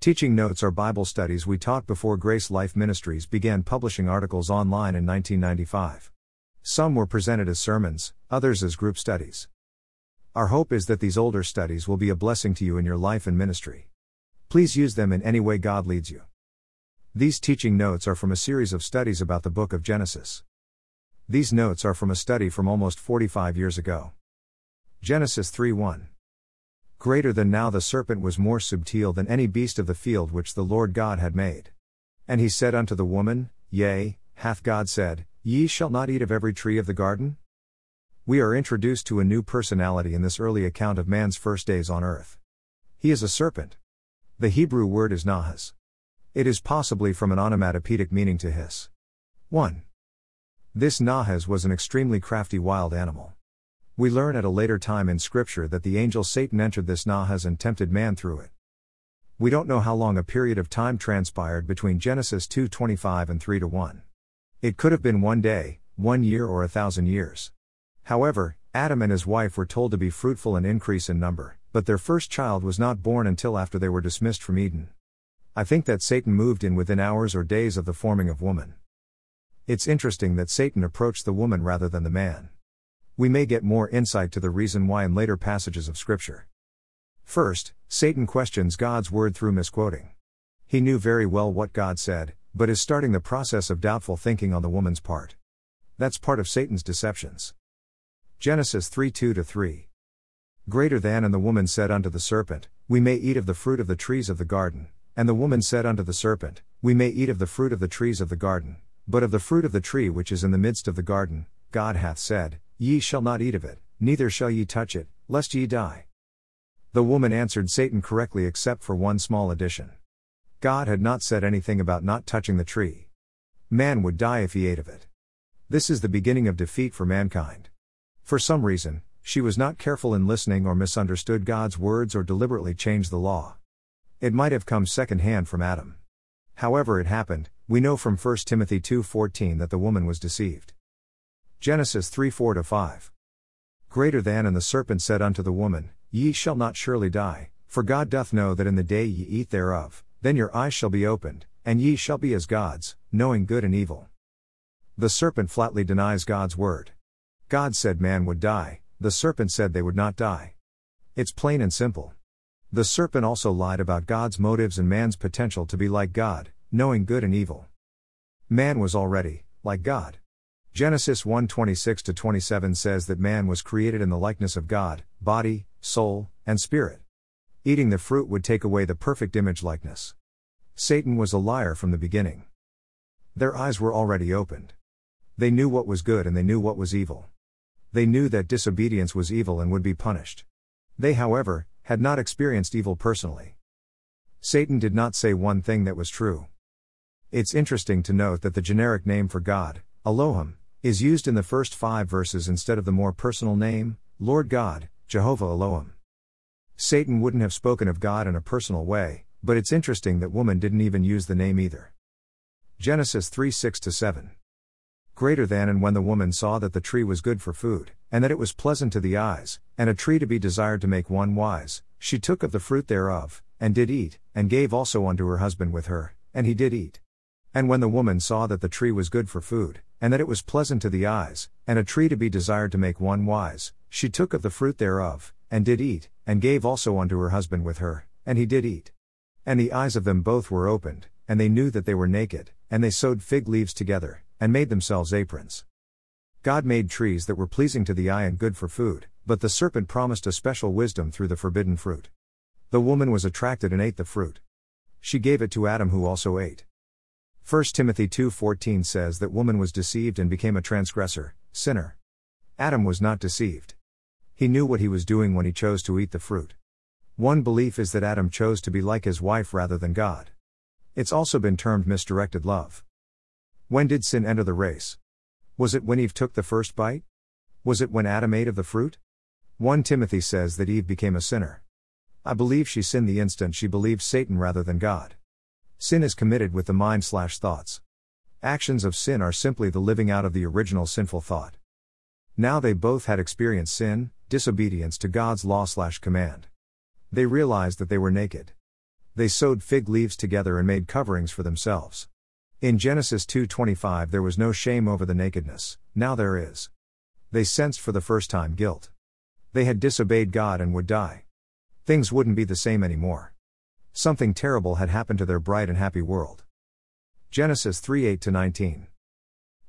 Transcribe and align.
Teaching 0.00 0.34
Notes 0.34 0.62
are 0.62 0.70
Bible 0.70 1.04
studies 1.04 1.46
we 1.46 1.58
taught 1.58 1.86
before 1.86 2.16
Grace 2.16 2.50
Life 2.50 2.74
Ministries 2.74 3.26
began 3.26 3.62
publishing 3.62 4.08
articles 4.08 4.48
online 4.48 4.94
in 4.94 5.04
1995. 5.04 6.10
Some 6.62 6.94
were 6.94 7.04
presented 7.04 7.50
as 7.50 7.58
sermons, 7.58 8.14
others 8.30 8.62
as 8.62 8.76
group 8.76 8.96
studies. 8.96 9.48
Our 10.34 10.46
hope 10.46 10.72
is 10.72 10.86
that 10.86 11.00
these 11.00 11.18
older 11.18 11.42
studies 11.42 11.86
will 11.86 11.98
be 11.98 12.08
a 12.08 12.16
blessing 12.16 12.54
to 12.54 12.64
you 12.64 12.78
in 12.78 12.86
your 12.86 12.96
life 12.96 13.26
and 13.26 13.36
ministry. 13.36 13.90
Please 14.48 14.74
use 14.74 14.94
them 14.94 15.12
in 15.12 15.20
any 15.20 15.38
way 15.38 15.58
God 15.58 15.86
leads 15.86 16.10
you. 16.10 16.22
These 17.14 17.38
teaching 17.38 17.76
notes 17.76 18.08
are 18.08 18.14
from 18.14 18.32
a 18.32 18.36
series 18.36 18.72
of 18.72 18.82
studies 18.82 19.20
about 19.20 19.42
the 19.42 19.50
book 19.50 19.74
of 19.74 19.82
Genesis. 19.82 20.44
These 21.28 21.52
notes 21.52 21.84
are 21.84 21.92
from 21.92 22.10
a 22.10 22.16
study 22.16 22.48
from 22.48 22.68
almost 22.68 22.98
45 22.98 23.54
years 23.54 23.76
ago. 23.76 24.12
Genesis 25.02 25.50
3 25.50 25.72
1. 25.72 26.08
Greater 27.00 27.32
than 27.32 27.50
now 27.50 27.70
the 27.70 27.80
serpent 27.80 28.20
was 28.20 28.38
more 28.38 28.60
subtile 28.60 29.14
than 29.14 29.26
any 29.26 29.46
beast 29.46 29.78
of 29.78 29.86
the 29.86 29.94
field 29.94 30.32
which 30.32 30.52
the 30.52 30.62
Lord 30.62 30.92
God 30.92 31.18
had 31.18 31.34
made. 31.34 31.70
And 32.28 32.42
he 32.42 32.50
said 32.50 32.74
unto 32.74 32.94
the 32.94 33.06
woman, 33.06 33.48
Yea, 33.70 34.18
hath 34.34 34.62
God 34.62 34.86
said, 34.86 35.24
Ye 35.42 35.66
shall 35.66 35.88
not 35.88 36.10
eat 36.10 36.20
of 36.20 36.30
every 36.30 36.52
tree 36.52 36.76
of 36.76 36.84
the 36.84 36.92
garden? 36.92 37.38
We 38.26 38.40
are 38.40 38.54
introduced 38.54 39.06
to 39.06 39.18
a 39.18 39.24
new 39.24 39.42
personality 39.42 40.12
in 40.12 40.20
this 40.20 40.38
early 40.38 40.66
account 40.66 40.98
of 40.98 41.08
man's 41.08 41.38
first 41.38 41.66
days 41.66 41.88
on 41.88 42.04
earth. 42.04 42.36
He 42.98 43.10
is 43.10 43.22
a 43.22 43.28
serpent. 43.28 43.78
The 44.38 44.50
Hebrew 44.50 44.84
word 44.84 45.10
is 45.10 45.24
nahas. 45.24 45.72
It 46.34 46.46
is 46.46 46.60
possibly 46.60 47.14
from 47.14 47.32
an 47.32 47.38
onomatopoeic 47.38 48.12
meaning 48.12 48.36
to 48.36 48.50
hiss. 48.50 48.90
1. 49.48 49.84
This 50.74 51.00
nahas 51.00 51.48
was 51.48 51.64
an 51.64 51.72
extremely 51.72 52.20
crafty 52.20 52.58
wild 52.58 52.92
animal. 52.92 53.32
We 53.96 54.08
learn 54.08 54.36
at 54.36 54.44
a 54.44 54.48
later 54.48 54.78
time 54.78 55.08
in 55.08 55.18
Scripture 55.18 55.68
that 55.68 55.82
the 55.82 55.98
angel 55.98 56.24
Satan 56.24 56.60
entered 56.60 56.86
this 56.86 57.04
Nahas 57.04 57.44
and 57.44 57.60
tempted 57.60 57.92
man 57.92 58.16
through 58.16 58.40
it. 58.40 58.50
We 59.38 59.50
don't 59.50 59.68
know 59.68 59.80
how 59.80 59.94
long 59.94 60.16
a 60.16 60.22
period 60.22 60.58
of 60.58 60.70
time 60.70 60.96
transpired 60.96 61.66
between 61.66 61.98
Genesis 61.98 62.46
2:25 62.46 63.28
and 63.28 63.40
3 63.42 63.58
to 63.58 63.68
1. 63.68 64.02
It 64.62 64.76
could 64.76 64.92
have 64.92 65.02
been 65.02 65.20
one 65.20 65.40
day, 65.40 65.80
one 65.96 66.22
year 66.22 66.46
or 66.46 66.62
a 66.62 66.68
thousand 66.68 67.06
years. 67.06 67.52
However, 68.04 68.56
Adam 68.72 69.02
and 69.02 69.12
his 69.12 69.26
wife 69.26 69.58
were 69.58 69.66
told 69.66 69.90
to 69.90 69.98
be 69.98 70.08
fruitful 70.08 70.56
and 70.56 70.64
increase 70.64 71.10
in 71.10 71.18
number, 71.18 71.58
but 71.72 71.86
their 71.86 71.98
first 71.98 72.30
child 72.30 72.62
was 72.62 72.78
not 72.78 73.02
born 73.02 73.26
until 73.26 73.58
after 73.58 73.78
they 73.78 73.88
were 73.88 74.00
dismissed 74.00 74.42
from 74.42 74.58
Eden. 74.58 74.90
I 75.56 75.64
think 75.64 75.84
that 75.86 76.02
Satan 76.02 76.32
moved 76.32 76.64
in 76.64 76.74
within 76.74 77.00
hours 77.00 77.34
or 77.34 77.44
days 77.44 77.76
of 77.76 77.84
the 77.84 77.92
forming 77.92 78.28
of 78.28 78.40
woman. 78.40 78.74
It's 79.66 79.88
interesting 79.88 80.36
that 80.36 80.48
Satan 80.48 80.84
approached 80.84 81.24
the 81.24 81.32
woman 81.32 81.62
rather 81.62 81.88
than 81.88 82.04
the 82.04 82.10
man 82.10 82.50
we 83.20 83.28
may 83.28 83.44
get 83.44 83.62
more 83.62 83.86
insight 83.90 84.32
to 84.32 84.40
the 84.40 84.48
reason 84.48 84.86
why 84.86 85.04
in 85.04 85.14
later 85.14 85.36
passages 85.36 85.88
of 85.88 85.98
Scripture. 85.98 86.46
First, 87.22 87.74
Satan 87.86 88.26
questions 88.26 88.76
God's 88.76 89.10
word 89.10 89.34
through 89.34 89.52
misquoting. 89.52 90.12
He 90.66 90.80
knew 90.80 90.98
very 90.98 91.26
well 91.26 91.52
what 91.52 91.74
God 91.74 91.98
said, 91.98 92.32
but 92.54 92.70
is 92.70 92.80
starting 92.80 93.12
the 93.12 93.20
process 93.20 93.68
of 93.68 93.78
doubtful 93.78 94.16
thinking 94.16 94.54
on 94.54 94.62
the 94.62 94.70
woman's 94.70 95.00
part. 95.00 95.36
That's 95.98 96.16
part 96.16 96.40
of 96.40 96.48
Satan's 96.48 96.82
deceptions. 96.82 97.52
Genesis 98.38 98.88
3 98.88 99.10
2 99.10 99.34
3. 99.34 99.88
Greater 100.70 100.98
than, 100.98 101.22
and 101.22 101.34
the 101.34 101.38
woman 101.38 101.66
said 101.66 101.90
unto 101.90 102.08
the 102.08 102.20
serpent, 102.20 102.68
We 102.88 103.00
may 103.00 103.16
eat 103.16 103.36
of 103.36 103.44
the 103.44 103.52
fruit 103.52 103.80
of 103.80 103.86
the 103.86 103.96
trees 103.96 104.30
of 104.30 104.38
the 104.38 104.46
garden. 104.46 104.88
And 105.14 105.28
the 105.28 105.34
woman 105.34 105.60
said 105.60 105.84
unto 105.84 106.02
the 106.02 106.14
serpent, 106.14 106.62
We 106.80 106.94
may 106.94 107.08
eat 107.08 107.28
of 107.28 107.38
the 107.38 107.46
fruit 107.46 107.74
of 107.74 107.80
the 107.80 107.86
trees 107.86 108.22
of 108.22 108.30
the 108.30 108.36
garden, 108.36 108.78
but 109.06 109.22
of 109.22 109.30
the 109.30 109.38
fruit 109.38 109.66
of 109.66 109.72
the 109.72 109.82
tree 109.82 110.08
which 110.08 110.32
is 110.32 110.42
in 110.42 110.52
the 110.52 110.56
midst 110.56 110.88
of 110.88 110.96
the 110.96 111.02
garden, 111.02 111.44
God 111.70 111.96
hath 111.96 112.18
said, 112.18 112.60
Ye 112.82 112.98
shall 112.98 113.20
not 113.20 113.42
eat 113.42 113.54
of 113.54 113.62
it, 113.62 113.78
neither 114.00 114.30
shall 114.30 114.48
ye 114.48 114.64
touch 114.64 114.96
it, 114.96 115.06
lest 115.28 115.52
ye 115.52 115.66
die. 115.66 116.06
The 116.94 117.02
woman 117.02 117.30
answered 117.30 117.68
Satan 117.68 118.00
correctly 118.00 118.46
except 118.46 118.82
for 118.82 118.96
one 118.96 119.18
small 119.18 119.50
addition. 119.50 119.90
God 120.62 120.88
had 120.88 121.02
not 121.02 121.20
said 121.20 121.44
anything 121.44 121.78
about 121.78 122.04
not 122.04 122.26
touching 122.26 122.56
the 122.56 122.64
tree. 122.64 123.08
Man 123.68 124.02
would 124.02 124.16
die 124.16 124.40
if 124.40 124.54
he 124.54 124.66
ate 124.66 124.78
of 124.78 124.88
it. 124.88 125.08
This 125.68 125.90
is 125.90 126.00
the 126.00 126.08
beginning 126.08 126.48
of 126.48 126.56
defeat 126.56 126.94
for 126.94 127.04
mankind. 127.04 127.68
For 128.22 128.38
some 128.38 128.64
reason, 128.64 129.02
she 129.20 129.42
was 129.42 129.58
not 129.58 129.76
careful 129.76 130.14
in 130.14 130.26
listening 130.26 130.64
or 130.64 130.74
misunderstood 130.74 131.44
God's 131.44 131.78
words 131.78 132.14
or 132.14 132.22
deliberately 132.22 132.72
changed 132.72 133.10
the 133.10 133.18
law. 133.18 133.58
It 134.22 134.32
might 134.32 134.52
have 134.52 134.64
come 134.64 134.86
secondhand 134.86 135.48
from 135.48 135.60
Adam. 135.60 135.96
However 136.54 136.98
it 136.98 137.06
happened, 137.06 137.50
we 137.68 137.80
know 137.80 137.98
from 137.98 138.16
1 138.16 138.46
Timothy 138.46 138.80
2:14 138.80 139.58
that 139.58 139.68
the 139.68 139.76
woman 139.76 140.06
was 140.06 140.18
deceived. 140.18 140.72
Genesis 141.60 142.08
3 142.08 142.30
4 142.30 142.62
5. 142.62 143.12
Greater 143.90 144.22
than 144.22 144.46
and 144.46 144.56
the 144.56 144.62
serpent 144.62 145.02
said 145.02 145.20
unto 145.20 145.42
the 145.42 145.52
woman, 145.52 145.90
Ye 146.10 146.32
shall 146.32 146.54
not 146.54 146.74
surely 146.74 147.10
die, 147.10 147.50
for 147.66 147.82
God 147.82 148.08
doth 148.08 148.32
know 148.32 148.54
that 148.54 148.66
in 148.66 148.76
the 148.76 148.82
day 148.82 149.04
ye 149.04 149.26
eat 149.26 149.50
thereof, 149.50 150.02
then 150.22 150.36
your 150.36 150.56
eyes 150.56 150.72
shall 150.72 150.88
be 150.88 151.06
opened, 151.06 151.44
and 151.62 151.78
ye 151.78 151.96
shall 151.96 152.16
be 152.16 152.32
as 152.32 152.46
gods, 152.46 152.96
knowing 153.12 153.44
good 153.44 153.62
and 153.62 153.74
evil. 153.74 154.08
The 154.96 155.10
serpent 155.10 155.50
flatly 155.50 155.84
denies 155.84 156.24
God's 156.24 156.56
word. 156.56 156.92
God 157.50 157.76
said 157.76 158.00
man 158.00 158.24
would 158.24 158.40
die, 158.40 158.80
the 158.98 159.10
serpent 159.10 159.52
said 159.52 159.74
they 159.74 159.82
would 159.82 159.94
not 159.94 160.16
die. 160.16 160.54
It's 161.14 161.30
plain 161.30 161.60
and 161.60 161.74
simple. 161.74 162.14
The 162.72 162.84
serpent 162.84 163.26
also 163.26 163.52
lied 163.52 163.80
about 163.80 164.06
God's 164.06 164.38
motives 164.38 164.78
and 164.78 164.88
man's 164.88 165.16
potential 165.16 165.66
to 165.66 165.76
be 165.76 165.90
like 165.90 166.14
God, 166.14 166.52
knowing 166.72 167.04
good 167.04 167.22
and 167.22 167.34
evil. 167.34 167.66
Man 168.48 168.78
was 168.78 168.94
already, 168.94 169.44
like 169.62 169.82
God. 169.82 170.19
Genesis 170.72 171.24
1:26 171.24 172.00
to 172.02 172.14
27 172.14 172.74
says 172.76 173.06
that 173.06 173.18
man 173.18 173.48
was 173.48 173.60
created 173.60 174.00
in 174.00 174.08
the 174.08 174.16
likeness 174.16 174.56
of 174.56 174.68
God, 174.68 175.02
body, 175.20 175.66
soul, 175.80 176.30
and 176.46 176.60
spirit. 176.60 177.00
Eating 177.64 177.90
the 177.90 177.98
fruit 177.98 178.28
would 178.28 178.44
take 178.44 178.62
away 178.62 178.84
the 178.84 178.94
perfect 178.94 179.34
image 179.34 179.64
likeness. 179.64 180.14
Satan 180.76 181.16
was 181.16 181.32
a 181.32 181.38
liar 181.38 181.74
from 181.74 181.90
the 181.90 181.98
beginning. 181.98 182.44
Their 183.34 183.56
eyes 183.56 183.80
were 183.80 183.92
already 183.92 184.32
opened. 184.32 184.74
They 185.36 185.50
knew 185.50 185.68
what 185.68 185.88
was 185.88 186.02
good 186.02 186.26
and 186.26 186.36
they 186.36 186.44
knew 186.44 186.60
what 186.60 186.76
was 186.76 186.94
evil. 186.94 187.28
They 187.92 188.06
knew 188.06 188.28
that 188.28 188.46
disobedience 188.46 189.12
was 189.14 189.32
evil 189.32 189.60
and 189.60 189.72
would 189.72 189.82
be 189.82 189.94
punished. 189.94 190.44
They, 190.96 191.14
however, 191.14 191.66
had 191.82 192.00
not 192.00 192.20
experienced 192.20 192.76
evil 192.76 192.94
personally. 192.94 193.56
Satan 194.40 194.78
did 194.78 194.94
not 194.94 195.16
say 195.16 195.34
one 195.34 195.62
thing 195.62 195.82
that 195.84 195.96
was 195.96 196.08
true. 196.08 196.46
It's 197.32 197.54
interesting 197.54 198.04
to 198.04 198.12
note 198.12 198.42
that 198.42 198.54
the 198.54 198.62
generic 198.62 199.04
name 199.04 199.28
for 199.28 199.40
God, 199.40 199.82
Elohim, 200.06 200.56
is 200.82 201.02
used 201.02 201.28
in 201.28 201.34
the 201.34 201.42
first 201.42 201.74
five 201.74 202.08
verses 202.08 202.48
instead 202.48 202.78
of 202.78 202.86
the 202.86 202.92
more 202.92 203.12
personal 203.12 203.54
name, 203.54 203.98
Lord 204.18 204.48
God, 204.48 204.88
Jehovah 205.06 205.44
Elohim. 205.44 205.92
Satan 206.74 207.20
wouldn't 207.20 207.42
have 207.42 207.52
spoken 207.52 207.86
of 207.86 208.00
God 208.00 208.26
in 208.26 208.34
a 208.34 208.40
personal 208.40 208.86
way, 208.86 209.26
but 209.42 209.58
it's 209.58 209.72
interesting 209.72 210.20
that 210.20 210.32
woman 210.32 210.58
didn't 210.58 210.80
even 210.80 211.04
use 211.04 211.26
the 211.26 211.34
name 211.34 211.60
either. 211.60 211.92
Genesis 212.78 213.28
3 213.28 213.50
6 213.50 213.80
7. 213.94 214.30
Greater 215.14 215.44
than 215.44 215.68
and 215.68 215.82
when 215.82 215.92
the 215.92 216.00
woman 216.00 216.32
saw 216.32 216.58
that 216.58 216.72
the 216.72 216.80
tree 216.80 217.04
was 217.04 217.20
good 217.20 217.42
for 217.42 217.52
food, 217.52 217.90
and 218.10 218.24
that 218.24 218.30
it 218.30 218.38
was 218.38 218.54
pleasant 218.54 218.90
to 218.94 219.00
the 219.00 219.18
eyes, 219.18 219.60
and 219.76 219.90
a 219.90 219.94
tree 219.94 220.18
to 220.18 220.26
be 220.26 220.38
desired 220.38 220.80
to 220.80 220.88
make 220.88 221.10
one 221.10 221.34
wise, 221.34 221.82
she 221.98 222.18
took 222.18 222.42
of 222.42 222.52
the 222.52 222.58
fruit 222.58 222.88
thereof, 222.88 223.42
and 223.60 223.74
did 223.74 223.90
eat, 223.90 224.18
and 224.34 224.48
gave 224.48 224.72
also 224.72 225.06
unto 225.06 225.26
her 225.26 225.38
husband 225.38 225.74
with 225.74 225.88
her, 225.88 226.14
and 226.32 226.46
he 226.46 226.54
did 226.54 226.72
eat. 226.72 227.00
And 227.52 227.68
when 227.68 227.80
the 227.80 227.88
woman 227.88 228.20
saw 228.20 228.46
that 228.46 228.60
the 228.60 228.68
tree 228.68 228.92
was 228.92 229.08
good 229.08 229.28
for 229.28 229.40
food, 229.40 229.80
and 230.00 230.12
that 230.12 230.20
it 230.20 230.28
was 230.28 230.40
pleasant 230.40 230.80
to 230.82 230.90
the 230.90 231.06
eyes, 231.06 231.48
and 231.66 231.78
a 231.78 231.84
tree 231.84 232.08
to 232.08 232.16
be 232.16 232.30
desired 232.30 232.70
to 232.72 232.78
make 232.78 233.00
one 233.00 233.26
wise, 233.26 233.72
she 233.88 234.08
took 234.08 234.32
of 234.32 234.42
the 234.42 234.50
fruit 234.50 234.78
thereof, 234.78 235.34
and 235.50 235.64
did 235.64 235.80
eat, 235.80 236.08
and 236.26 236.40
gave 236.40 236.64
also 236.64 236.98
unto 236.98 237.18
her 237.18 237.30
husband 237.30 237.64
with 237.64 237.78
her, 237.78 238.06
and 238.24 238.38
he 238.38 238.46
did 238.46 238.64
eat. 238.64 238.92
And 239.44 239.58
the 239.58 239.72
eyes 239.72 239.96
of 239.96 240.04
them 240.04 240.20
both 240.20 240.48
were 240.48 240.68
opened, 240.68 241.08
and 241.26 241.40
they 241.40 241.48
knew 241.48 241.70
that 241.70 241.86
they 241.86 241.94
were 241.94 242.06
naked, 242.06 242.52
and 242.70 242.84
they 242.84 242.90
sewed 242.90 243.20
fig 243.20 243.48
leaves 243.48 243.74
together, 243.74 244.22
and 244.38 244.52
made 244.52 244.68
themselves 244.68 245.12
aprons. 245.12 245.64
God 246.44 246.64
made 246.64 246.88
trees 246.88 247.26
that 247.26 247.34
were 247.34 247.48
pleasing 247.48 247.84
to 247.84 247.94
the 247.94 248.10
eye 248.10 248.26
and 248.26 248.38
good 248.38 248.56
for 248.56 248.68
food, 248.68 249.06
but 249.26 249.40
the 249.40 249.48
serpent 249.48 249.88
promised 249.88 250.26
a 250.26 250.32
special 250.32 250.72
wisdom 250.72 251.10
through 251.10 251.28
the 251.28 251.36
forbidden 251.36 251.76
fruit. 251.76 252.10
The 252.70 252.80
woman 252.80 253.10
was 253.10 253.24
attracted 253.24 253.72
and 253.72 253.82
ate 253.82 253.96
the 253.96 254.04
fruit. 254.04 254.38
She 255.00 255.18
gave 255.18 255.42
it 255.42 255.50
to 255.50 255.66
Adam, 255.66 255.90
who 255.90 256.06
also 256.06 256.38
ate. 256.38 256.64
1 257.50 257.64
Timothy 257.74 258.06
2:14 258.06 258.84
says 258.84 259.18
that 259.18 259.32
woman 259.32 259.58
was 259.58 259.72
deceived 259.72 260.20
and 260.20 260.30
became 260.30 260.56
a 260.56 260.62
transgressor, 260.62 261.34
sinner. 261.50 261.96
Adam 262.60 262.84
was 262.84 263.00
not 263.00 263.18
deceived. 263.18 263.74
He 264.36 264.46
knew 264.46 264.64
what 264.64 264.78
he 264.78 264.86
was 264.86 265.04
doing 265.04 265.34
when 265.34 265.46
he 265.46 265.52
chose 265.52 265.82
to 265.82 265.98
eat 265.98 266.12
the 266.12 266.20
fruit. 266.20 266.54
One 267.16 267.42
belief 267.42 267.76
is 267.76 267.90
that 267.90 268.04
Adam 268.04 268.30
chose 268.30 268.60
to 268.60 268.70
be 268.70 268.80
like 268.80 269.04
his 269.04 269.20
wife 269.20 269.52
rather 269.52 269.76
than 269.76 269.92
God. 269.92 270.30
It's 270.94 271.10
also 271.10 271.40
been 271.40 271.56
termed 271.56 271.88
misdirected 271.88 272.46
love. 272.46 272.84
When 273.66 273.88
did 273.88 274.04
sin 274.04 274.24
enter 274.24 274.44
the 274.44 274.52
race? 274.52 274.96
Was 275.58 275.74
it 275.74 275.82
when 275.82 275.98
Eve 275.98 276.14
took 276.14 276.34
the 276.34 276.44
first 276.44 276.76
bite? 276.76 277.02
Was 277.64 277.80
it 277.80 277.90
when 277.90 278.06
Adam 278.06 278.32
ate 278.32 278.46
of 278.46 278.54
the 278.54 278.62
fruit? 278.62 278.96
1 279.58 279.82
Timothy 279.82 280.20
says 280.20 280.56
that 280.56 280.68
Eve 280.68 280.86
became 280.86 281.16
a 281.16 281.20
sinner. 281.20 281.64
I 282.24 282.34
believe 282.34 282.68
she 282.68 282.80
sinned 282.80 283.08
the 283.08 283.18
instant 283.18 283.56
she 283.56 283.66
believed 283.66 284.02
Satan 284.02 284.38
rather 284.38 284.62
than 284.62 284.78
God. 284.78 285.16
Sin 285.82 286.02
is 286.02 286.14
committed 286.14 286.52
with 286.52 286.66
the 286.66 286.74
mind 286.74 287.06
slash 287.06 287.38
thoughts. 287.38 287.80
Actions 288.42 288.84
of 288.84 288.94
sin 288.94 289.22
are 289.22 289.32
simply 289.32 289.70
the 289.70 289.78
living 289.78 290.10
out 290.10 290.26
of 290.26 290.34
the 290.34 290.44
original 290.44 290.84
sinful 290.84 291.22
thought. 291.22 291.56
Now 292.36 292.60
they 292.60 292.74
both 292.74 293.06
had 293.06 293.18
experienced 293.18 293.74
sin, 293.74 294.10
disobedience 294.28 294.98
to 294.98 295.08
God's 295.08 295.42
law 295.42 295.64
slash 295.64 295.98
command. 295.98 296.48
They 297.10 297.24
realized 297.24 297.78
that 297.78 297.88
they 297.88 297.96
were 297.96 298.10
naked. 298.10 298.52
They 299.16 299.26
sewed 299.26 299.62
fig 299.62 299.88
leaves 299.88 300.18
together 300.18 300.58
and 300.58 300.66
made 300.66 300.86
coverings 300.86 301.30
for 301.30 301.42
themselves. 301.42 302.08
In 302.60 302.76
Genesis 302.76 303.24
2:25 303.24 304.10
there 304.10 304.20
was 304.20 304.36
no 304.36 304.52
shame 304.52 304.86
over 304.86 305.06
the 305.06 305.14
nakedness, 305.14 305.78
now 305.94 306.14
there 306.14 306.36
is. 306.36 306.68
They 307.32 307.42
sensed 307.42 307.80
for 307.80 307.92
the 307.92 308.02
first 308.02 308.28
time 308.28 308.54
guilt. 308.54 308.90
They 309.54 309.64
had 309.64 309.80
disobeyed 309.80 310.30
God 310.30 310.60
and 310.60 310.74
would 310.74 310.86
die. 310.86 311.24
Things 311.86 312.12
wouldn't 312.12 312.36
be 312.36 312.44
the 312.44 312.54
same 312.54 312.84
anymore. 312.84 313.32
Something 313.92 314.34
terrible 314.34 314.76
had 314.76 314.88
happened 314.88 315.18
to 315.18 315.26
their 315.26 315.40
bright 315.40 315.68
and 315.68 315.76
happy 315.76 316.02
world. 316.02 316.44
Genesis 317.30 317.80
3 317.80 318.06
8 318.06 318.26
19. 318.26 318.86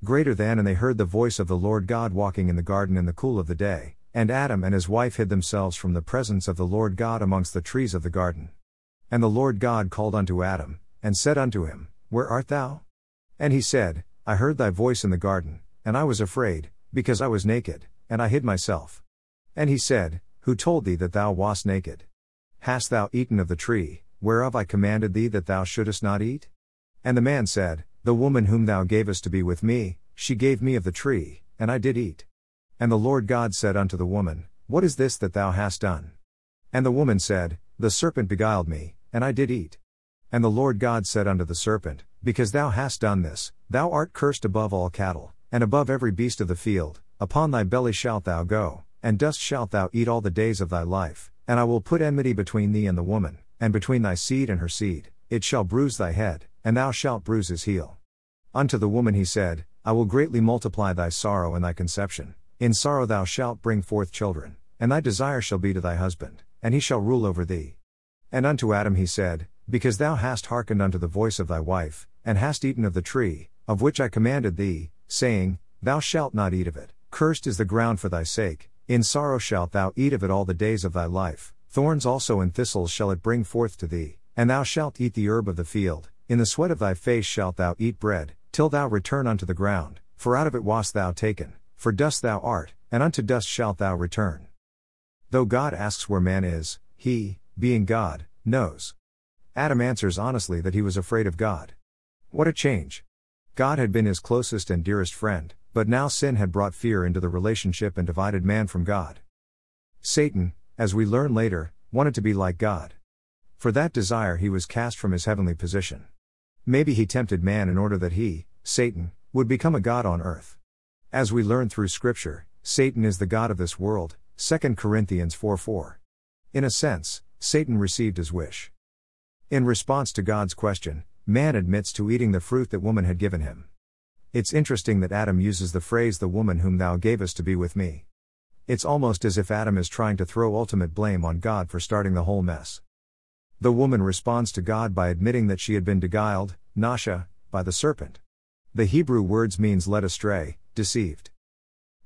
Greater 0.04 0.34
than, 0.34 0.58
and 0.58 0.68
they 0.68 0.74
heard 0.74 0.98
the 0.98 1.06
voice 1.06 1.40
of 1.40 1.48
the 1.48 1.58
Lord 1.58 1.86
God 1.86 2.14
walking 2.14 2.50
in 2.50 2.56
the 2.56 2.64
garden 2.64 2.98
in 2.98 3.06
the 3.06 3.14
cool 3.14 3.38
of 3.40 3.48
the 3.48 3.56
day, 3.56 3.98
and 4.14 4.32
Adam 4.32 4.64
and 4.64 4.74
his 4.74 4.90
wife 4.90 5.18
hid 5.18 5.30
themselves 5.30 5.76
from 5.76 5.94
the 5.94 6.02
presence 6.02 6.48
of 6.48 6.58
the 6.58 6.66
Lord 6.66 6.96
God 6.96 7.22
amongst 7.22 7.54
the 7.54 7.62
trees 7.62 7.94
of 7.94 8.04
the 8.04 8.10
garden. 8.10 8.50
And 9.10 9.22
the 9.22 9.30
Lord 9.30 9.60
God 9.60 9.90
called 9.90 10.16
unto 10.16 10.44
Adam, 10.44 10.80
and 11.04 11.18
said 11.18 11.38
unto 11.38 11.66
him, 11.66 11.90
Where 12.10 12.28
art 12.28 12.48
thou? 12.48 12.82
And 13.38 13.54
he 13.54 13.62
said, 13.62 14.04
I 14.26 14.36
heard 14.36 14.58
thy 14.58 14.70
voice 14.70 15.04
in 15.04 15.10
the 15.10 15.18
garden, 15.18 15.62
and 15.84 15.98
I 15.98 16.04
was 16.04 16.22
afraid, 16.22 16.70
because 16.94 17.22
I 17.22 17.28
was 17.28 17.46
naked, 17.46 17.88
and 18.10 18.22
I 18.22 18.28
hid 18.28 18.44
myself. 18.44 19.02
And 19.56 19.70
he 19.70 19.78
said, 19.78 20.22
Who 20.42 20.56
told 20.56 20.86
thee 20.86 20.96
that 20.96 21.14
thou 21.14 21.32
wast 21.32 21.66
naked? 21.66 22.06
Hast 22.60 22.90
thou 22.90 23.10
eaten 23.12 23.40
of 23.40 23.48
the 23.48 23.56
tree, 23.56 24.04
whereof 24.22 24.56
I 24.56 24.64
commanded 24.64 25.14
thee 25.14 25.28
that 25.28 25.48
thou 25.48 25.64
shouldest 25.64 26.02
not 26.02 26.22
eat? 26.22 26.48
And 27.04 27.18
the 27.18 27.22
man 27.22 27.48
said, 27.48 27.84
The 28.04 28.14
woman 28.14 28.46
whom 28.46 28.66
thou 28.66 28.84
gavest 28.84 29.24
to 29.26 29.30
be 29.30 29.44
with 29.44 29.64
me, 29.64 29.98
she 30.14 30.36
gave 30.36 30.62
me 30.62 30.76
of 30.76 30.84
the 30.84 30.92
tree, 30.92 31.42
and 31.60 31.72
I 31.72 31.80
did 31.80 31.98
eat. 31.98 32.26
And 32.80 32.92
the 32.92 32.98
Lord 32.98 33.28
God 33.28 33.54
said 33.56 33.76
unto 33.76 33.98
the 33.98 34.06
woman, 34.06 34.46
What 34.68 34.84
is 34.84 34.96
this 34.96 35.18
that 35.18 35.34
thou 35.34 35.52
hast 35.52 35.82
done? 35.82 36.12
And 36.72 36.86
the 36.86 36.92
woman 36.92 37.20
said, 37.20 37.58
The 37.78 37.92
serpent 37.92 38.30
beguiled 38.30 38.68
me, 38.68 38.96
and 39.12 39.26
I 39.26 39.32
did 39.32 39.52
eat. 39.52 39.78
And 40.32 40.44
the 40.44 40.50
Lord 40.50 40.80
God 40.80 41.06
said 41.06 41.28
unto 41.28 41.44
the 41.44 41.56
serpent, 41.56 42.04
Because 42.24 42.52
thou 42.52 42.70
hast 42.70 43.02
done 43.02 43.24
this, 43.24 43.52
thou 43.70 43.92
art 43.92 44.14
cursed 44.14 44.46
above 44.46 44.74
all 44.74 44.90
cattle, 44.90 45.34
and 45.52 45.64
above 45.64 45.90
every 45.90 46.12
beast 46.12 46.40
of 46.40 46.48
the 46.48 46.56
field, 46.56 47.02
upon 47.20 47.52
thy 47.52 47.64
belly 47.64 47.92
shalt 47.92 48.24
thou 48.24 48.44
go, 48.44 48.84
and 49.04 49.20
dust 49.20 49.40
shalt 49.40 49.72
thou 49.72 49.90
eat 49.92 50.08
all 50.08 50.22
the 50.22 50.32
days 50.32 50.62
of 50.62 50.70
thy 50.70 50.84
life, 50.84 51.32
and 51.48 51.60
I 51.60 51.66
will 51.66 51.82
put 51.82 52.02
enmity 52.02 52.34
between 52.34 52.72
thee 52.72 52.88
and 52.88 52.98
the 52.98 53.04
woman, 53.04 53.40
and 53.62 53.72
between 53.72 54.02
thy 54.02 54.16
seed 54.16 54.50
and 54.50 54.60
her 54.60 54.68
seed, 54.68 55.12
it 55.30 55.44
shall 55.44 55.64
bruise 55.64 55.98
thy 55.98 56.12
head, 56.12 56.48
and 56.64 56.76
thou 56.76 56.92
shalt 56.92 57.24
bruise 57.24 57.48
his 57.50 57.64
heel. 57.64 58.00
Unto 58.54 58.78
the 58.78 58.90
woman 58.90 59.14
he 59.14 59.24
said, 59.24 59.66
I 59.86 59.92
will 59.94 60.06
greatly 60.06 60.42
multiply 60.42 60.94
thy 60.94 61.10
sorrow 61.10 61.54
and 61.56 61.64
thy 61.64 61.72
conception. 61.72 62.34
In 62.60 62.74
sorrow 62.74 63.06
thou 63.06 63.24
shalt 63.24 63.62
bring 63.62 63.84
forth 63.84 64.12
children, 64.12 64.58
and 64.80 64.92
thy 64.92 65.00
desire 65.00 65.42
shall 65.42 65.60
be 65.60 65.74
to 65.74 65.80
thy 65.80 65.96
husband, 65.96 66.44
and 66.62 66.74
he 66.74 66.80
shall 66.80 67.00
rule 67.00 67.26
over 67.26 67.46
thee. 67.46 67.78
And 68.32 68.46
unto 68.46 68.74
Adam 68.74 68.96
he 68.96 69.06
said, 69.06 69.48
Because 69.70 70.00
thou 70.00 70.16
hast 70.16 70.48
hearkened 70.48 70.82
unto 70.82 70.98
the 70.98 71.08
voice 71.08 71.40
of 71.40 71.48
thy 71.48 71.60
wife, 71.60 72.08
and 72.26 72.38
hast 72.38 72.66
eaten 72.66 72.84
of 72.84 72.94
the 72.94 73.02
tree, 73.02 73.50
of 73.68 73.82
which 73.82 74.00
I 74.00 74.10
commanded 74.10 74.58
thee, 74.58 74.90
saying, 75.08 75.60
Thou 75.82 76.00
shalt 76.00 76.34
not 76.34 76.54
eat 76.54 76.68
of 76.68 76.78
it, 76.78 76.94
cursed 77.12 77.46
is 77.46 77.58
the 77.58 77.66
ground 77.66 78.00
for 78.00 78.10
thy 78.10 78.24
sake, 78.24 78.72
in 78.88 79.04
sorrow 79.04 79.38
shalt 79.38 79.72
thou 79.72 79.94
eat 79.96 80.14
of 80.14 80.24
it 80.24 80.32
all 80.32 80.46
the 80.46 80.54
days 80.54 80.84
of 80.84 80.94
thy 80.94 81.06
life, 81.06 81.54
thorns 81.72 82.06
also 82.06 82.42
and 82.42 82.54
thistles 82.54 82.92
shall 82.92 83.12
it 83.12 83.24
bring 83.24 83.46
forth 83.46 83.78
to 83.78 83.88
thee. 83.88 84.18
And 84.36 84.50
thou 84.50 84.64
shalt 84.64 85.00
eat 85.00 85.14
the 85.14 85.30
herb 85.30 85.48
of 85.48 85.56
the 85.56 85.66
field, 85.66 86.10
in 86.28 86.38
the 86.38 86.46
sweat 86.46 86.72
of 86.72 86.80
thy 86.80 86.94
face 86.94 87.26
shalt 87.26 87.58
thou 87.58 87.76
eat 87.80 88.00
bread, 88.00 88.34
till 88.52 88.70
thou 88.70 88.88
return 88.88 89.26
unto 89.26 89.46
the 89.46 89.54
ground, 89.54 90.02
for 90.16 90.36
out 90.36 90.48
of 90.48 90.56
it 90.56 90.64
wast 90.64 90.94
thou 90.94 91.12
taken, 91.12 91.54
for 91.76 91.92
dust 91.92 92.22
thou 92.22 92.40
art, 92.40 92.74
and 92.92 93.02
unto 93.02 93.22
dust 93.22 93.48
shalt 93.48 93.78
thou 93.78 93.96
return. 93.96 94.48
Though 95.30 95.46
God 95.46 95.74
asks 95.74 96.10
where 96.10 96.22
man 96.22 96.44
is, 96.44 96.80
he, 96.96 97.40
being 97.58 97.86
God, 97.86 98.26
knows. 98.44 98.94
Adam 99.56 99.82
answers 99.82 100.18
honestly 100.18 100.62
that 100.62 100.74
he 100.74 100.82
was 100.82 100.98
afraid 100.98 101.28
of 101.28 101.38
God. 101.38 101.74
What 102.30 102.48
a 102.48 102.54
change! 102.54 103.04
God 103.56 103.80
had 103.80 103.92
been 103.92 104.06
his 104.06 104.20
closest 104.20 104.70
and 104.70 104.84
dearest 104.84 105.14
friend, 105.14 105.54
but 105.74 105.88
now 105.88 106.08
sin 106.08 106.36
had 106.36 106.52
brought 106.52 106.74
fear 106.74 107.06
into 107.06 107.20
the 107.20 107.30
relationship 107.30 107.98
and 107.98 108.08
divided 108.08 108.46
man 108.46 108.68
from 108.68 108.84
God. 108.84 109.20
Satan, 110.02 110.54
as 110.82 110.96
we 110.96 111.06
learn 111.06 111.32
later, 111.32 111.72
wanted 111.92 112.16
to 112.16 112.24
be 112.24 112.34
like 112.34 112.58
God. 112.58 112.96
For 113.60 113.72
that 113.72 113.94
desire 113.94 114.38
he 114.38 114.50
was 114.50 114.66
cast 114.66 114.98
from 114.98 115.12
his 115.12 115.26
heavenly 115.26 115.54
position. 115.54 116.08
Maybe 116.66 116.96
he 116.96 117.06
tempted 117.06 117.44
man 117.44 117.70
in 117.70 117.78
order 117.78 118.00
that 118.00 118.14
he, 118.14 118.48
Satan, 118.64 119.12
would 119.32 119.48
become 119.48 119.76
a 119.76 119.80
god 119.80 120.08
on 120.08 120.24
earth. 120.24 120.58
As 121.14 121.32
we 121.32 121.44
learn 121.44 121.70
through 121.70 121.90
scripture, 121.90 122.48
Satan 122.64 123.06
is 123.06 123.20
the 123.20 123.28
god 123.28 123.52
of 123.52 123.60
this 123.60 123.78
world, 123.78 124.16
2 124.38 124.58
Corinthians 124.74 125.36
4 125.36 125.56
4. 125.56 126.00
In 126.52 126.64
a 126.64 126.72
sense, 126.72 127.22
Satan 127.38 127.78
received 127.78 128.18
his 128.18 128.34
wish. 128.34 128.72
In 129.52 129.66
response 129.66 130.12
to 130.14 130.24
God's 130.24 130.56
question, 130.56 131.04
man 131.28 131.56
admits 131.56 131.94
to 131.94 132.10
eating 132.10 132.32
the 132.32 132.40
fruit 132.40 132.72
that 132.72 132.80
woman 132.80 133.06
had 133.06 133.20
given 133.20 133.42
him. 133.42 133.66
It's 134.34 134.52
interesting 134.52 135.00
that 135.02 135.12
Adam 135.12 135.40
uses 135.40 135.74
the 135.74 135.80
phrase, 135.80 136.18
the 136.18 136.28
woman 136.28 136.62
whom 136.62 136.80
thou 136.80 136.98
gavest 136.98 137.38
to 137.38 137.44
be 137.44 137.56
with 137.56 137.76
me. 137.76 138.06
It's 138.72 138.86
almost 138.86 139.26
as 139.26 139.38
if 139.38 139.52
Adam 139.52 139.78
is 139.78 139.90
trying 139.90 140.16
to 140.16 140.26
throw 140.26 140.56
ultimate 140.56 140.94
blame 140.96 141.26
on 141.26 141.40
God 141.40 141.70
for 141.70 141.78
starting 141.78 142.14
the 142.14 142.24
whole 142.24 142.42
mess. 142.42 142.80
The 143.60 143.70
woman 143.74 144.02
responds 144.02 144.50
to 144.54 144.62
God 144.62 144.96
by 144.96 145.10
admitting 145.10 145.48
that 145.48 145.60
she 145.60 145.74
had 145.74 145.84
been 145.84 146.00
beguiled, 146.00 146.56
nasha, 146.74 147.28
by 147.52 147.64
the 147.64 147.74
serpent. 147.74 148.22
The 148.74 148.86
Hebrew 148.86 149.22
words 149.24 149.60
means 149.60 149.90
led 149.90 150.06
astray, 150.06 150.58
deceived. 150.74 151.32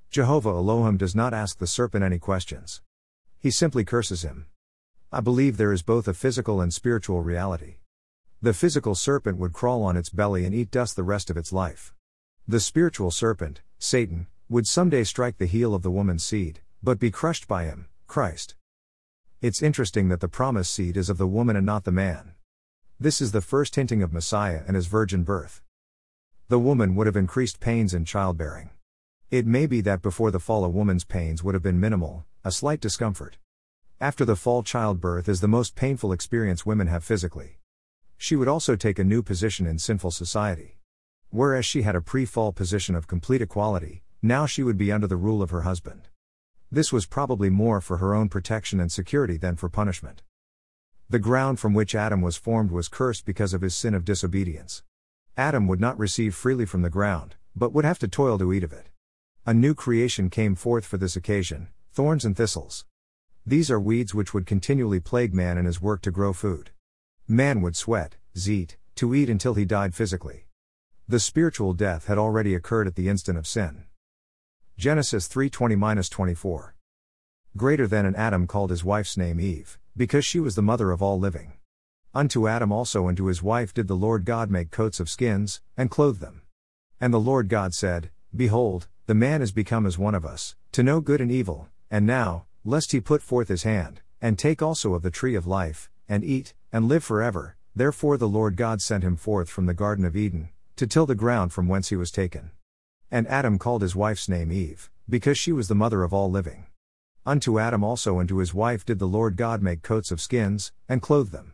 Jehovah 0.09 0.49
Elohim 0.49 0.97
does 0.97 1.13
not 1.13 1.35
ask 1.35 1.59
the 1.59 1.67
serpent 1.67 2.03
any 2.03 2.17
questions. 2.17 2.81
He 3.37 3.51
simply 3.51 3.85
curses 3.85 4.23
him. 4.23 4.47
I 5.11 5.21
believe 5.21 5.57
there 5.57 5.71
is 5.71 5.83
both 5.83 6.07
a 6.07 6.15
physical 6.15 6.61
and 6.61 6.73
spiritual 6.73 7.21
reality. 7.21 7.75
The 8.41 8.55
physical 8.55 8.95
serpent 8.95 9.37
would 9.37 9.53
crawl 9.53 9.83
on 9.83 9.97
its 9.97 10.09
belly 10.09 10.45
and 10.45 10.55
eat 10.55 10.71
dust 10.71 10.95
the 10.95 11.03
rest 11.03 11.29
of 11.29 11.37
its 11.37 11.53
life. 11.53 11.93
The 12.47 12.59
spiritual 12.59 13.11
serpent, 13.11 13.61
Satan, 13.77 14.25
would 14.47 14.67
someday 14.67 15.03
strike 15.03 15.39
the 15.39 15.47
heel 15.47 15.73
of 15.73 15.81
the 15.81 15.89
woman's 15.89 16.23
seed, 16.23 16.59
but 16.83 16.99
be 16.99 17.09
crushed 17.09 17.47
by 17.47 17.63
him, 17.63 17.87
Christ. 18.05 18.53
It's 19.41 19.63
interesting 19.63 20.09
that 20.09 20.19
the 20.19 20.27
promised 20.27 20.71
seed 20.71 20.97
is 20.97 21.09
of 21.09 21.17
the 21.17 21.25
woman 21.25 21.55
and 21.55 21.65
not 21.65 21.83
the 21.83 21.91
man. 21.91 22.33
This 22.99 23.21
is 23.21 23.31
the 23.31 23.41
first 23.41 23.75
hinting 23.75 24.03
of 24.03 24.13
Messiah 24.13 24.61
and 24.67 24.75
his 24.75 24.85
virgin 24.85 25.23
birth. 25.23 25.63
The 26.47 26.59
woman 26.59 26.93
would 26.93 27.07
have 27.07 27.15
increased 27.15 27.59
pains 27.59 27.91
in 27.91 28.05
childbearing. 28.05 28.69
It 29.31 29.47
may 29.47 29.65
be 29.65 29.81
that 29.81 30.03
before 30.03 30.29
the 30.29 30.39
fall, 30.39 30.63
a 30.63 30.69
woman's 30.69 31.05
pains 31.05 31.43
would 31.43 31.55
have 31.55 31.63
been 31.63 31.79
minimal, 31.79 32.23
a 32.43 32.51
slight 32.51 32.79
discomfort. 32.79 33.39
After 33.99 34.25
the 34.25 34.35
fall, 34.35 34.61
childbirth 34.61 35.27
is 35.27 35.41
the 35.41 35.47
most 35.47 35.75
painful 35.75 36.11
experience 36.11 36.67
women 36.67 36.85
have 36.85 37.03
physically. 37.03 37.57
She 38.15 38.35
would 38.35 38.47
also 38.47 38.75
take 38.75 38.99
a 38.99 39.03
new 39.03 39.23
position 39.23 39.65
in 39.65 39.79
sinful 39.79 40.11
society. 40.11 40.77
Whereas 41.31 41.65
she 41.65 41.81
had 41.81 41.95
a 41.95 42.01
pre 42.01 42.25
fall 42.25 42.53
position 42.53 42.93
of 42.93 43.07
complete 43.07 43.41
equality, 43.41 44.03
now 44.25 44.45
she 44.45 44.63
would 44.63 44.77
be 44.77 44.91
under 44.91 45.07
the 45.07 45.15
rule 45.15 45.41
of 45.41 45.51
her 45.51 45.61
husband. 45.61 46.09
This 46.71 46.91
was 46.91 47.05
probably 47.05 47.49
more 47.49 47.79
for 47.79 47.97
her 47.97 48.13
own 48.13 48.27
protection 48.27 48.79
and 48.79 48.91
security 48.91 49.37
than 49.37 49.55
for 49.55 49.69
punishment. 49.69 50.23
The 51.09 51.19
ground 51.19 51.59
from 51.59 51.73
which 51.73 51.93
Adam 51.93 52.21
was 52.21 52.35
formed 52.35 52.71
was 52.71 52.87
cursed 52.87 53.25
because 53.25 53.53
of 53.53 53.61
his 53.61 53.75
sin 53.75 53.93
of 53.93 54.03
disobedience. 54.03 54.83
Adam 55.37 55.67
would 55.67 55.79
not 55.79 55.99
receive 55.99 56.33
freely 56.33 56.65
from 56.65 56.81
the 56.81 56.89
ground, 56.89 57.35
but 57.55 57.71
would 57.73 57.85
have 57.85 57.99
to 57.99 58.07
toil 58.07 58.37
to 58.39 58.51
eat 58.51 58.63
of 58.63 58.73
it. 58.73 58.89
A 59.45 59.53
new 59.53 59.75
creation 59.75 60.29
came 60.29 60.55
forth 60.55 60.85
for 60.85 60.97
this 60.97 61.15
occasion 61.15 61.69
thorns 61.93 62.25
and 62.25 62.35
thistles. 62.35 62.83
These 63.45 63.69
are 63.71 63.79
weeds 63.79 64.13
which 64.13 64.33
would 64.33 64.45
continually 64.45 64.99
plague 64.99 65.33
man 65.33 65.57
in 65.57 65.65
his 65.65 65.81
work 65.81 66.01
to 66.01 66.11
grow 66.11 66.33
food. 66.33 66.71
Man 67.27 67.61
would 67.61 67.75
sweat, 67.75 68.17
zeet, 68.35 68.75
to 68.95 69.13
eat 69.13 69.29
until 69.29 69.53
he 69.53 69.65
died 69.65 69.93
physically. 69.93 70.47
The 71.07 71.19
spiritual 71.19 71.73
death 71.73 72.07
had 72.07 72.17
already 72.17 72.55
occurred 72.55 72.87
at 72.87 72.95
the 72.95 73.07
instant 73.07 73.37
of 73.37 73.45
sin. 73.45 73.85
Genesis 74.77 75.29
3:20-24. 75.29 76.73
Greater 77.55 77.87
than 77.87 78.05
an 78.05 78.13
Adam 78.15 78.45
called 78.45 78.71
his 78.71 78.83
wife's 78.83 79.15
name 79.15 79.39
Eve, 79.39 79.79
because 79.95 80.25
she 80.25 80.37
was 80.37 80.55
the 80.55 80.61
mother 80.61 80.91
of 80.91 81.01
all 81.01 81.17
living. 81.17 81.53
Unto 82.13 82.49
Adam 82.49 82.73
also 82.73 83.07
and 83.07 83.15
to 83.15 83.27
his 83.27 83.41
wife 83.41 83.73
did 83.73 83.87
the 83.87 83.95
Lord 83.95 84.25
God 84.25 84.51
make 84.51 84.71
coats 84.71 84.99
of 84.99 85.09
skins, 85.09 85.61
and 85.77 85.89
clothe 85.89 86.19
them. 86.19 86.41
And 86.99 87.13
the 87.13 87.21
Lord 87.21 87.47
God 87.47 87.73
said, 87.73 88.11
Behold, 88.35 88.89
the 89.05 89.15
man 89.15 89.41
is 89.41 89.53
become 89.53 89.85
as 89.85 89.97
one 89.97 90.13
of 90.13 90.25
us, 90.25 90.57
to 90.73 90.83
know 90.83 90.99
good 90.99 91.21
and 91.21 91.31
evil, 91.31 91.69
and 91.89 92.05
now, 92.05 92.45
lest 92.65 92.91
he 92.91 92.99
put 92.99 93.21
forth 93.21 93.47
his 93.47 93.63
hand, 93.63 94.01
and 94.21 94.37
take 94.37 94.61
also 94.61 94.93
of 94.93 95.03
the 95.03 95.09
tree 95.09 95.35
of 95.35 95.47
life, 95.47 95.89
and 96.09 96.21
eat, 96.21 96.53
and 96.73 96.89
live 96.89 97.03
forever, 97.03 97.55
therefore 97.73 98.17
the 98.17 98.27
Lord 98.27 98.57
God 98.57 98.81
sent 98.81 99.05
him 99.05 99.15
forth 99.15 99.49
from 99.49 99.67
the 99.67 99.73
Garden 99.73 100.03
of 100.03 100.17
Eden, 100.17 100.49
to 100.75 100.85
till 100.85 101.05
the 101.05 101.15
ground 101.15 101.53
from 101.53 101.69
whence 101.69 101.87
he 101.87 101.95
was 101.95 102.11
taken. 102.11 102.51
And 103.11 103.27
Adam 103.27 103.57
called 103.57 103.81
his 103.81 103.95
wife's 103.95 104.27
name 104.27 104.51
Eve, 104.51 104.89
because 105.07 105.37
she 105.37 105.51
was 105.51 105.67
the 105.67 105.75
mother 105.75 106.03
of 106.03 106.13
all 106.13 106.29
living. 106.29 106.65
Unto 107.25 107.59
Adam 107.59 107.83
also 107.83 108.19
and 108.19 108.29
to 108.29 108.39
his 108.39 108.53
wife 108.53 108.85
did 108.85 108.99
the 108.99 109.07
Lord 109.07 109.35
God 109.35 109.61
make 109.61 109.81
coats 109.81 110.11
of 110.11 110.21
skins, 110.21 110.71
and 110.87 111.01
clothe 111.01 111.31
them. 111.31 111.53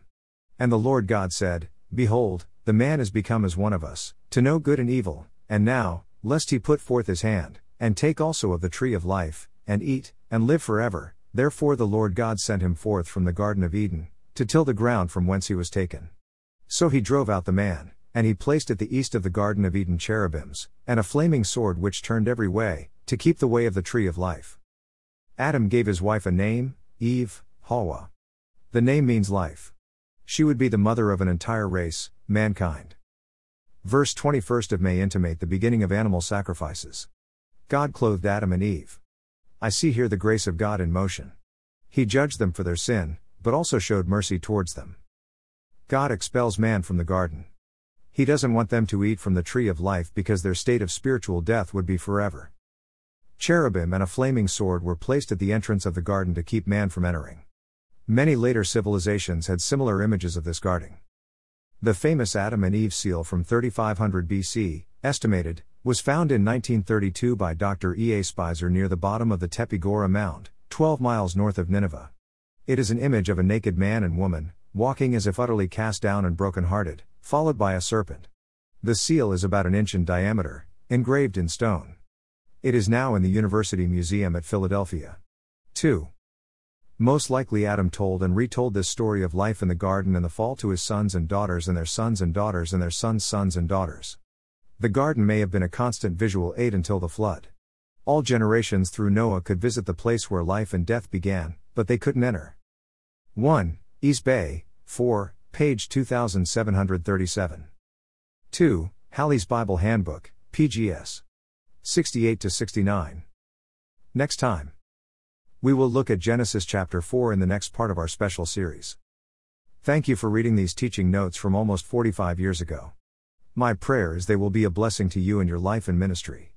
And 0.58 0.70
the 0.70 0.78
Lord 0.78 1.06
God 1.06 1.32
said, 1.32 1.68
Behold, 1.94 2.46
the 2.64 2.72
man 2.72 3.00
is 3.00 3.10
become 3.10 3.44
as 3.44 3.56
one 3.56 3.72
of 3.72 3.82
us, 3.82 4.14
to 4.30 4.42
know 4.42 4.58
good 4.58 4.78
and 4.78 4.90
evil, 4.90 5.26
and 5.48 5.64
now, 5.64 6.04
lest 6.22 6.50
he 6.50 6.58
put 6.58 6.80
forth 6.80 7.06
his 7.06 7.22
hand, 7.22 7.60
and 7.80 7.96
take 7.96 8.20
also 8.20 8.52
of 8.52 8.60
the 8.60 8.68
tree 8.68 8.94
of 8.94 9.04
life, 9.04 9.48
and 9.66 9.82
eat, 9.82 10.12
and 10.30 10.46
live 10.46 10.62
forever, 10.62 11.14
therefore 11.34 11.74
the 11.74 11.86
Lord 11.86 12.14
God 12.14 12.38
sent 12.38 12.62
him 12.62 12.74
forth 12.74 13.08
from 13.08 13.24
the 13.24 13.32
Garden 13.32 13.64
of 13.64 13.74
Eden, 13.74 14.08
to 14.34 14.46
till 14.46 14.64
the 14.64 14.74
ground 14.74 15.10
from 15.10 15.26
whence 15.26 15.48
he 15.48 15.54
was 15.54 15.70
taken. 15.70 16.10
So 16.68 16.88
he 16.88 17.00
drove 17.00 17.28
out 17.28 17.44
the 17.44 17.52
man, 17.52 17.92
and 18.14 18.26
he 18.26 18.34
placed 18.34 18.70
at 18.70 18.78
the 18.78 18.96
east 18.96 19.14
of 19.14 19.22
the 19.22 19.30
Garden 19.30 19.64
of 19.64 19.74
Eden 19.74 19.98
cherubims, 19.98 20.68
and 20.86 21.00
a 21.00 21.02
flaming 21.02 21.44
sword 21.44 21.78
which 21.78 22.02
turned 22.02 22.28
every 22.28 22.48
way, 22.48 22.90
to 23.06 23.16
keep 23.16 23.38
the 23.38 23.48
way 23.48 23.66
of 23.66 23.74
the 23.74 23.82
tree 23.82 24.06
of 24.06 24.18
life. 24.18 24.58
Adam 25.38 25.68
gave 25.68 25.86
his 25.86 26.02
wife 26.02 26.26
a 26.26 26.30
name, 26.30 26.76
Eve, 27.00 27.42
Hawa. 27.62 28.10
The 28.72 28.82
name 28.82 29.06
means 29.06 29.30
life. 29.30 29.72
She 30.24 30.44
would 30.44 30.58
be 30.58 30.68
the 30.68 30.78
mother 30.78 31.10
of 31.10 31.20
an 31.20 31.28
entire 31.28 31.68
race, 31.68 32.10
mankind. 32.28 32.94
Verse 33.84 34.14
21st 34.14 34.72
of 34.72 34.80
May 34.80 35.00
intimate 35.00 35.40
the 35.40 35.46
beginning 35.46 35.82
of 35.82 35.90
animal 35.90 36.20
sacrifices. 36.20 37.08
God 37.68 37.92
clothed 37.92 38.24
Adam 38.24 38.52
and 38.52 38.62
Eve. 38.62 39.00
I 39.60 39.70
see 39.70 39.92
here 39.92 40.08
the 40.08 40.16
grace 40.16 40.46
of 40.46 40.56
God 40.56 40.80
in 40.80 40.92
motion. 40.92 41.32
He 41.88 42.06
judged 42.06 42.38
them 42.38 42.52
for 42.52 42.62
their 42.62 42.76
sin, 42.76 43.18
but 43.42 43.54
also 43.54 43.78
showed 43.78 44.06
mercy 44.06 44.38
towards 44.38 44.74
them. 44.74 44.96
God 45.88 46.12
expels 46.12 46.58
man 46.58 46.82
from 46.82 46.96
the 46.96 47.04
garden. 47.04 47.46
He 48.14 48.26
doesn't 48.26 48.52
want 48.52 48.68
them 48.68 48.86
to 48.88 49.04
eat 49.04 49.20
from 49.20 49.32
the 49.32 49.42
tree 49.42 49.68
of 49.68 49.80
life 49.80 50.12
because 50.14 50.42
their 50.42 50.54
state 50.54 50.82
of 50.82 50.92
spiritual 50.92 51.40
death 51.40 51.72
would 51.72 51.86
be 51.86 51.96
forever. 51.96 52.52
Cherubim 53.38 53.94
and 53.94 54.02
a 54.02 54.06
flaming 54.06 54.46
sword 54.48 54.82
were 54.82 54.94
placed 54.94 55.32
at 55.32 55.38
the 55.38 55.50
entrance 55.50 55.86
of 55.86 55.94
the 55.94 56.02
garden 56.02 56.34
to 56.34 56.42
keep 56.42 56.66
man 56.66 56.90
from 56.90 57.06
entering. 57.06 57.44
Many 58.06 58.36
later 58.36 58.64
civilizations 58.64 59.46
had 59.46 59.62
similar 59.62 60.02
images 60.02 60.36
of 60.36 60.44
this 60.44 60.60
guarding. 60.60 60.98
The 61.80 61.94
famous 61.94 62.36
Adam 62.36 62.62
and 62.64 62.74
Eve 62.74 62.92
seal 62.92 63.24
from 63.24 63.44
3500 63.44 64.28
BC, 64.28 64.84
estimated, 65.02 65.62
was 65.82 66.00
found 66.00 66.30
in 66.30 66.44
1932 66.44 67.34
by 67.34 67.54
Dr. 67.54 67.94
E. 67.94 68.12
A. 68.12 68.20
Speiser 68.20 68.70
near 68.70 68.88
the 68.88 68.96
bottom 68.96 69.32
of 69.32 69.40
the 69.40 69.48
Tepe 69.48 69.80
Gawra 69.80 70.10
Mound, 70.10 70.50
12 70.68 71.00
miles 71.00 71.34
north 71.34 71.56
of 71.56 71.70
Nineveh. 71.70 72.10
It 72.66 72.78
is 72.78 72.90
an 72.90 72.98
image 72.98 73.30
of 73.30 73.38
a 73.38 73.42
naked 73.42 73.78
man 73.78 74.04
and 74.04 74.18
woman, 74.18 74.52
walking 74.74 75.14
as 75.14 75.26
if 75.26 75.40
utterly 75.40 75.66
cast 75.66 76.02
down 76.02 76.26
and 76.26 76.36
broken-hearted, 76.36 77.04
followed 77.22 77.56
by 77.56 77.72
a 77.72 77.80
serpent. 77.80 78.28
The 78.82 78.96
seal 78.96 79.32
is 79.32 79.44
about 79.44 79.64
an 79.64 79.74
inch 79.74 79.94
in 79.94 80.04
diameter, 80.04 80.66
engraved 80.90 81.38
in 81.38 81.48
stone. 81.48 81.94
It 82.62 82.74
is 82.74 82.88
now 82.88 83.14
in 83.14 83.22
the 83.22 83.30
University 83.30 83.86
Museum 83.86 84.36
at 84.36 84.44
Philadelphia. 84.44 85.18
2. 85.74 86.08
Most 86.98 87.30
likely 87.30 87.64
Adam 87.64 87.90
told 87.90 88.22
and 88.22 88.36
retold 88.36 88.74
this 88.74 88.88
story 88.88 89.22
of 89.22 89.34
life 89.34 89.62
in 89.62 89.68
the 89.68 89.74
garden 89.74 90.14
and 90.14 90.24
the 90.24 90.28
fall 90.28 90.56
to 90.56 90.68
his 90.70 90.82
sons 90.82 91.14
and 91.14 91.28
daughters 91.28 91.68
and 91.68 91.76
their 91.76 91.86
sons 91.86 92.20
and 92.20 92.34
daughters 92.34 92.72
and 92.72 92.82
their 92.82 92.90
sons' 92.90 93.24
sons 93.24 93.56
and 93.56 93.68
daughters. 93.68 94.18
The 94.78 94.88
garden 94.88 95.24
may 95.24 95.38
have 95.38 95.50
been 95.50 95.62
a 95.62 95.68
constant 95.68 96.18
visual 96.18 96.54
aid 96.56 96.74
until 96.74 96.98
the 96.98 97.08
flood. 97.08 97.48
All 98.04 98.22
generations 98.22 98.90
through 98.90 99.10
Noah 99.10 99.40
could 99.40 99.60
visit 99.60 99.86
the 99.86 99.94
place 99.94 100.28
where 100.28 100.42
life 100.42 100.74
and 100.74 100.84
death 100.84 101.08
began, 101.08 101.54
but 101.76 101.86
they 101.86 101.98
couldn't 101.98 102.24
enter. 102.24 102.56
1. 103.34 103.78
East 104.00 104.24
Bay, 104.24 104.64
4, 104.84 105.34
page 105.52 105.90
2737. 105.90 107.64
2. 108.50 108.90
Halley's 109.10 109.44
Bible 109.44 109.76
Handbook, 109.76 110.32
PGS. 110.50 111.22
68 111.82 112.50
69. 112.50 113.24
Next 114.14 114.36
time. 114.38 114.72
We 115.60 115.74
will 115.74 115.90
look 115.90 116.10
at 116.10 116.18
Genesis 116.18 116.64
chapter 116.64 117.02
4 117.02 117.34
in 117.34 117.38
the 117.38 117.46
next 117.46 117.74
part 117.74 117.90
of 117.90 117.98
our 117.98 118.08
special 118.08 118.46
series. 118.46 118.96
Thank 119.82 120.08
you 120.08 120.16
for 120.16 120.30
reading 120.30 120.56
these 120.56 120.74
teaching 120.74 121.10
notes 121.10 121.36
from 121.36 121.54
almost 121.54 121.84
45 121.84 122.40
years 122.40 122.60
ago. 122.60 122.92
My 123.54 123.74
prayer 123.74 124.16
is 124.16 124.26
they 124.26 124.36
will 124.36 124.50
be 124.50 124.64
a 124.64 124.70
blessing 124.70 125.08
to 125.10 125.20
you 125.20 125.38
in 125.38 125.48
your 125.48 125.58
life 125.58 125.86
and 125.86 125.98
ministry. 125.98 126.50